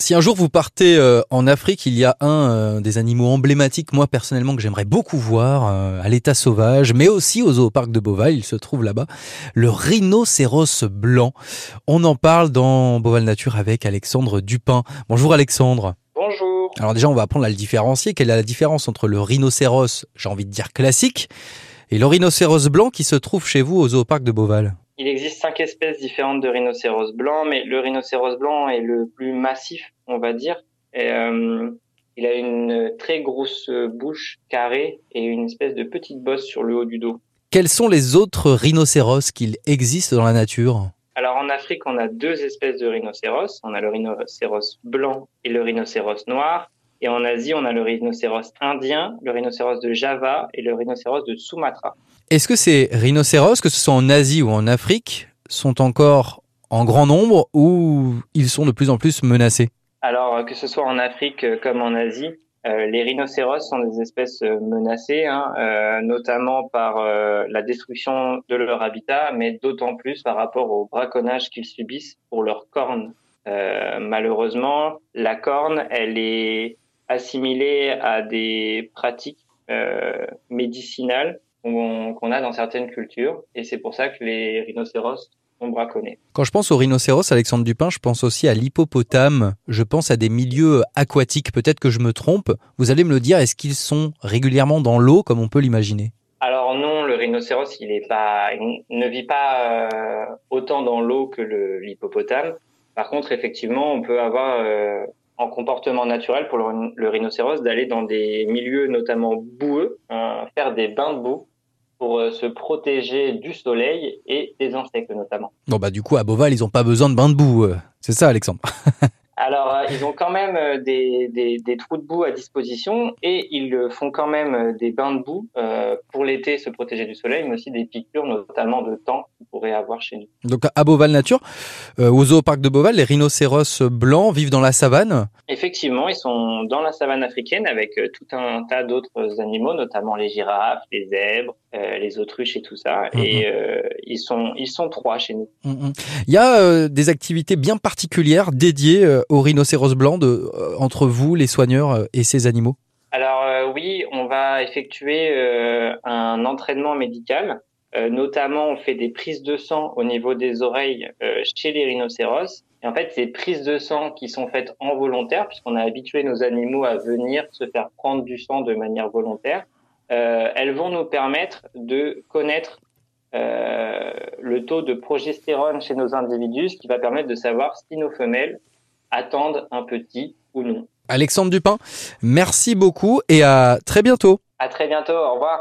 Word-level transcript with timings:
Si 0.00 0.14
un 0.14 0.20
jour 0.20 0.36
vous 0.36 0.48
partez 0.48 0.96
euh, 0.96 1.22
en 1.30 1.48
Afrique, 1.48 1.84
il 1.84 1.94
y 1.94 2.04
a 2.04 2.16
un 2.20 2.50
euh, 2.50 2.80
des 2.80 2.98
animaux 2.98 3.26
emblématiques, 3.26 3.92
moi 3.92 4.06
personnellement, 4.06 4.54
que 4.54 4.62
j'aimerais 4.62 4.84
beaucoup 4.84 5.18
voir 5.18 5.66
euh, 5.66 6.00
à 6.00 6.08
l'état 6.08 6.34
sauvage, 6.34 6.94
mais 6.94 7.08
aussi 7.08 7.42
au 7.42 7.52
zooparc 7.52 7.90
de 7.90 7.98
Beauval, 7.98 8.32
il 8.32 8.44
se 8.44 8.54
trouve 8.54 8.84
là-bas, 8.84 9.06
le 9.54 9.68
rhinocéros 9.68 10.84
blanc. 10.84 11.32
On 11.88 12.04
en 12.04 12.14
parle 12.14 12.50
dans 12.50 13.00
Beauval 13.00 13.24
Nature 13.24 13.56
avec 13.56 13.86
Alexandre 13.86 14.40
Dupin. 14.40 14.84
Bonjour 15.08 15.34
Alexandre. 15.34 15.96
Bonjour. 16.14 16.70
Alors 16.78 16.94
déjà, 16.94 17.08
on 17.08 17.14
va 17.14 17.22
apprendre 17.22 17.46
à 17.46 17.48
le 17.48 17.56
différencier. 17.56 18.14
Quelle 18.14 18.30
est 18.30 18.36
la 18.36 18.44
différence 18.44 18.86
entre 18.86 19.08
le 19.08 19.20
rhinocéros, 19.20 20.06
j'ai 20.14 20.28
envie 20.28 20.44
de 20.44 20.50
dire 20.50 20.72
classique, 20.72 21.28
et 21.90 21.98
le 21.98 22.06
rhinocéros 22.06 22.68
blanc 22.68 22.90
qui 22.90 23.02
se 23.02 23.16
trouve 23.16 23.46
chez 23.46 23.62
vous 23.62 23.76
au 23.76 23.88
zooparc 23.88 24.22
de 24.22 24.30
Beauval? 24.30 24.76
Il 24.98 25.08
existe 25.08 25.40
cinq 25.40 25.60
espèces 25.60 25.98
différentes 25.98 26.42
de 26.42 26.48
rhinocéros 26.48 27.12
blanc, 27.12 27.44
mais 27.44 27.64
le 27.64 27.80
rhinocéros 27.80 28.36
blanc 28.36 28.68
est 28.68 28.80
le 28.80 29.08
plus 29.08 29.32
massif, 29.32 29.82
on 30.06 30.18
va 30.18 30.32
dire. 30.32 30.62
Et, 30.92 31.10
euh, 31.10 31.70
il 32.16 32.26
a 32.26 32.34
une 32.34 32.96
très 32.98 33.22
grosse 33.22 33.70
bouche 33.70 34.38
carrée 34.48 34.98
et 35.12 35.22
une 35.22 35.44
espèce 35.44 35.76
de 35.76 35.84
petite 35.84 36.20
bosse 36.20 36.44
sur 36.44 36.64
le 36.64 36.74
haut 36.74 36.84
du 36.84 36.98
dos. 36.98 37.20
Quels 37.50 37.68
sont 37.68 37.88
les 37.88 38.16
autres 38.16 38.50
rhinocéros 38.50 39.30
qu'il 39.30 39.56
existe 39.66 40.14
dans 40.14 40.24
la 40.24 40.32
nature? 40.32 40.90
Alors 41.14 41.36
en 41.36 41.48
Afrique, 41.48 41.86
on 41.86 41.96
a 41.96 42.08
deux 42.08 42.44
espèces 42.44 42.80
de 42.80 42.88
rhinocéros. 42.88 43.60
On 43.62 43.72
a 43.72 43.80
le 43.80 43.88
rhinocéros 43.88 44.80
blanc 44.82 45.28
et 45.44 45.48
le 45.48 45.62
rhinocéros 45.62 46.26
noir. 46.26 46.70
Et 47.00 47.08
en 47.08 47.24
Asie, 47.24 47.54
on 47.54 47.64
a 47.64 47.72
le 47.72 47.82
rhinocéros 47.82 48.52
indien, 48.60 49.16
le 49.22 49.30
rhinocéros 49.30 49.80
de 49.80 49.92
Java 49.92 50.48
et 50.54 50.62
le 50.62 50.74
rhinocéros 50.74 51.24
de 51.24 51.36
Sumatra. 51.36 51.94
Est-ce 52.30 52.48
que 52.48 52.56
ces 52.56 52.88
rhinocéros, 52.92 53.60
que 53.60 53.68
ce 53.68 53.78
soit 53.78 53.94
en 53.94 54.08
Asie 54.08 54.42
ou 54.42 54.50
en 54.50 54.66
Afrique, 54.66 55.28
sont 55.48 55.80
encore 55.80 56.42
en 56.70 56.84
grand 56.84 57.06
nombre 57.06 57.48
ou 57.54 58.14
ils 58.34 58.48
sont 58.48 58.66
de 58.66 58.72
plus 58.72 58.90
en 58.90 58.98
plus 58.98 59.22
menacés? 59.22 59.68
Alors, 60.02 60.44
que 60.44 60.54
ce 60.54 60.66
soit 60.66 60.84
en 60.84 60.98
Afrique 60.98 61.46
comme 61.62 61.80
en 61.80 61.94
Asie, 61.94 62.30
euh, 62.66 62.86
les 62.86 63.02
rhinocéros 63.02 63.60
sont 63.60 63.78
des 63.78 64.00
espèces 64.00 64.42
euh, 64.42 64.58
menacées, 64.60 65.26
hein, 65.26 65.54
euh, 65.58 66.00
notamment 66.02 66.68
par 66.68 66.98
la 67.48 67.62
destruction 67.62 68.42
de 68.48 68.56
leur 68.56 68.82
habitat, 68.82 69.30
mais 69.32 69.58
d'autant 69.62 69.96
plus 69.96 70.22
par 70.22 70.36
rapport 70.36 70.70
au 70.70 70.86
braconnage 70.86 71.50
qu'ils 71.50 71.64
subissent 71.64 72.18
pour 72.30 72.42
leurs 72.42 72.68
cornes. 72.70 73.14
malheureusement, 73.46 74.98
la 75.14 75.34
corne, 75.36 75.86
elle 75.90 76.18
est 76.18 76.76
assimilée 77.08 77.90
à 78.00 78.22
des 78.22 78.90
pratiques 78.94 79.44
médicinales 80.48 81.40
qu'on 81.62 82.32
a 82.32 82.40
dans 82.40 82.52
certaines 82.52 82.90
cultures. 82.90 83.42
Et 83.54 83.64
c'est 83.64 83.78
pour 83.78 83.94
ça 83.94 84.08
que 84.08 84.24
les 84.24 84.62
rhinocéros 84.62 85.30
sont 85.60 85.68
braconnés. 85.68 86.18
Quand 86.32 86.44
je 86.44 86.50
pense 86.50 86.70
aux 86.70 86.76
rhinocéros, 86.76 87.32
Alexandre 87.32 87.64
Dupin, 87.64 87.90
je 87.90 87.98
pense 87.98 88.24
aussi 88.24 88.48
à 88.48 88.54
l'hippopotame. 88.54 89.54
Je 89.66 89.82
pense 89.82 90.10
à 90.10 90.16
des 90.16 90.28
milieux 90.28 90.82
aquatiques. 90.94 91.52
Peut-être 91.52 91.80
que 91.80 91.90
je 91.90 91.98
me 91.98 92.12
trompe. 92.12 92.52
Vous 92.78 92.90
allez 92.90 93.04
me 93.04 93.10
le 93.10 93.20
dire, 93.20 93.38
est-ce 93.38 93.56
qu'ils 93.56 93.74
sont 93.74 94.12
régulièrement 94.20 94.80
dans 94.80 94.98
l'eau 94.98 95.22
comme 95.22 95.40
on 95.40 95.48
peut 95.48 95.60
l'imaginer? 95.60 96.12
Alors 96.40 96.74
non, 96.76 97.02
le 97.02 97.14
rhinocéros, 97.16 97.80
il, 97.80 97.90
est 97.90 98.06
pas, 98.08 98.50
ne 98.90 99.08
vit 99.08 99.24
pas 99.24 99.88
euh, 99.92 100.26
autant 100.50 100.82
dans 100.82 101.00
l'eau 101.00 101.26
que 101.26 101.42
l'hippopotame. 101.82 102.54
Par 102.94 103.10
contre, 103.10 103.32
effectivement, 103.32 103.92
on 103.92 104.02
peut 104.02 104.20
avoir 104.20 104.60
euh, 104.60 105.04
en 105.38 105.48
comportement 105.48 106.04
naturel 106.04 106.48
pour 106.48 106.58
le, 106.58 107.08
rhinocéros 107.08 107.62
d'aller 107.62 107.86
dans 107.86 108.02
des 108.02 108.46
milieux 108.46 108.88
notamment 108.88 109.36
boueux, 109.36 109.98
hein, 110.10 110.46
faire 110.54 110.74
des 110.74 110.88
bains 110.88 111.14
de 111.14 111.20
boue 111.20 111.46
pour 111.98 112.18
euh, 112.18 112.30
se 112.30 112.46
protéger 112.46 113.32
du 113.32 113.54
soleil 113.54 114.20
et 114.26 114.54
des 114.60 114.74
insectes 114.74 115.10
notamment. 115.10 115.52
Bon 115.68 115.78
bah 115.78 115.90
du 115.90 116.02
coup 116.02 116.16
à 116.16 116.24
Beauval 116.24 116.52
ils 116.52 116.60
n'ont 116.60 116.68
pas 116.68 116.82
besoin 116.82 117.08
de 117.08 117.14
bains 117.14 117.28
de 117.28 117.34
boue, 117.34 117.64
euh. 117.64 117.76
c'est 118.00 118.12
ça 118.12 118.28
Alexandre 118.28 118.60
Alors, 119.48 119.74
euh, 119.74 119.84
ils 119.90 120.04
ont 120.04 120.12
quand 120.12 120.28
même 120.28 120.56
euh, 120.56 120.78
des, 120.78 121.28
des, 121.32 121.56
des, 121.56 121.76
trous 121.78 121.96
de 121.96 122.02
boue 122.02 122.22
à 122.22 122.32
disposition 122.32 123.14
et 123.22 123.48
ils 123.50 123.88
font 123.90 124.10
quand 124.10 124.26
même 124.26 124.54
euh, 124.54 124.72
des 124.78 124.92
bains 124.92 125.14
de 125.14 125.22
boue 125.22 125.48
pour 126.12 126.24
l'été, 126.24 126.58
se 126.58 126.68
protéger 126.68 127.06
du 127.06 127.14
soleil, 127.14 127.44
mais 127.48 127.54
aussi 127.54 127.70
des 127.70 127.86
piqûres, 127.86 128.26
notamment 128.26 128.82
de 128.82 128.96
temps 128.96 129.28
qu'on 129.38 129.44
pourrait 129.46 129.72
avoir 129.72 130.02
chez 130.02 130.16
nous. 130.16 130.28
Donc, 130.44 130.64
à 130.74 130.84
Beauval 130.84 131.10
Nature, 131.10 131.40
au 131.98 132.24
zooparc 132.24 132.60
de 132.60 132.68
Beauval, 132.68 132.96
les 132.96 133.04
rhinocéros 133.04 133.82
blancs 133.82 134.34
vivent 134.34 134.50
dans 134.50 134.60
la 134.60 134.72
savane? 134.72 135.28
Effectivement, 135.48 136.08
ils 136.08 136.14
sont 136.14 136.64
dans 136.64 136.82
la 136.82 136.92
savane 136.92 137.22
africaine 137.22 137.66
avec 137.66 137.92
tout 138.12 138.26
un 138.32 138.64
tas 138.64 138.84
d'autres 138.84 139.40
animaux, 139.40 139.74
notamment 139.74 140.16
les 140.16 140.28
girafes, 140.28 140.82
les 140.92 141.06
zèbres, 141.06 141.56
les 141.72 142.18
autruches 142.18 142.56
et 142.56 142.62
tout 142.62 142.76
ça. 142.76 143.08
Mm-hmm. 143.14 143.24
Et 143.24 143.46
ils 144.04 144.18
sont 144.18 144.52
ils 144.56 144.68
sont 144.68 144.88
trois 144.88 145.18
chez 145.18 145.34
nous. 145.34 145.48
Mm-hmm. 145.64 146.24
Il 146.28 146.34
y 146.34 146.38
a 146.38 146.88
des 146.88 147.08
activités 147.08 147.56
bien 147.56 147.76
particulières 147.76 148.50
dédiées 148.52 149.06
au 149.38 149.42
rhinocéros 149.42 149.94
blanc 149.94 150.18
euh, 150.22 150.50
entre 150.78 151.06
vous, 151.06 151.34
les 151.36 151.46
soigneurs 151.46 151.92
euh, 151.92 152.04
et 152.12 152.24
ces 152.24 152.46
animaux? 152.46 152.74
Alors 153.12 153.42
euh, 153.44 153.72
oui, 153.72 154.04
on 154.12 154.26
va 154.26 154.62
effectuer 154.62 155.32
un 156.04 156.44
entraînement 156.44 156.94
médical. 156.94 157.60
notamment, 158.10 158.66
on 158.68 158.76
fait 158.76 158.94
des 158.94 159.08
prises 159.08 159.42
de 159.42 159.56
sang 159.56 159.94
au 159.96 160.04
niveau 160.04 160.34
des 160.34 160.60
oreilles 160.60 161.10
chez 161.56 161.72
les 161.72 161.84
rhinocéros. 161.86 162.64
Et 162.82 162.86
en 162.86 162.94
fait, 162.94 163.12
ces 163.12 163.28
prises 163.28 163.64
de 163.64 163.78
sang 163.78 164.10
qui 164.10 164.28
sont 164.28 164.48
faites 164.48 164.74
en 164.78 164.96
volontaire, 164.96 165.48
puisqu'on 165.48 165.74
a 165.76 165.82
habitué 165.82 166.22
nos 166.22 166.42
animaux 166.42 166.84
à 166.84 166.96
venir 166.96 167.46
se 167.50 167.66
faire 167.66 167.88
prendre 167.96 168.24
du 168.24 168.36
sang 168.38 168.60
de 168.60 168.74
manière 168.74 169.08
volontaire, 169.08 169.64
elles 170.08 170.74
vont 170.74 170.90
nous 170.90 171.04
permettre 171.04 171.66
de 171.74 172.22
connaître 172.28 172.80
le 173.32 174.58
taux 174.66 174.82
de 174.82 174.94
progestérone 174.94 175.80
chez 175.80 175.94
nos 175.94 176.14
individus, 176.14 176.70
ce 176.70 176.76
qui 176.76 176.88
va 176.88 176.98
permettre 176.98 177.28
de 177.28 177.34
savoir 177.34 177.76
si 177.76 177.96
nos 177.96 178.10
femelles 178.10 178.60
attendent 179.10 179.66
un 179.70 179.82
petit 179.82 180.36
ou 180.54 180.62
non. 180.62 180.86
Alexandre 181.08 181.50
Dupin, 181.50 181.78
merci 182.22 182.74
beaucoup 182.74 183.20
et 183.28 183.42
à 183.42 183.78
très 183.86 184.02
bientôt. 184.02 184.40
À 184.58 184.68
très 184.68 184.88
bientôt, 184.88 185.14
au 185.14 185.34
revoir. 185.34 185.60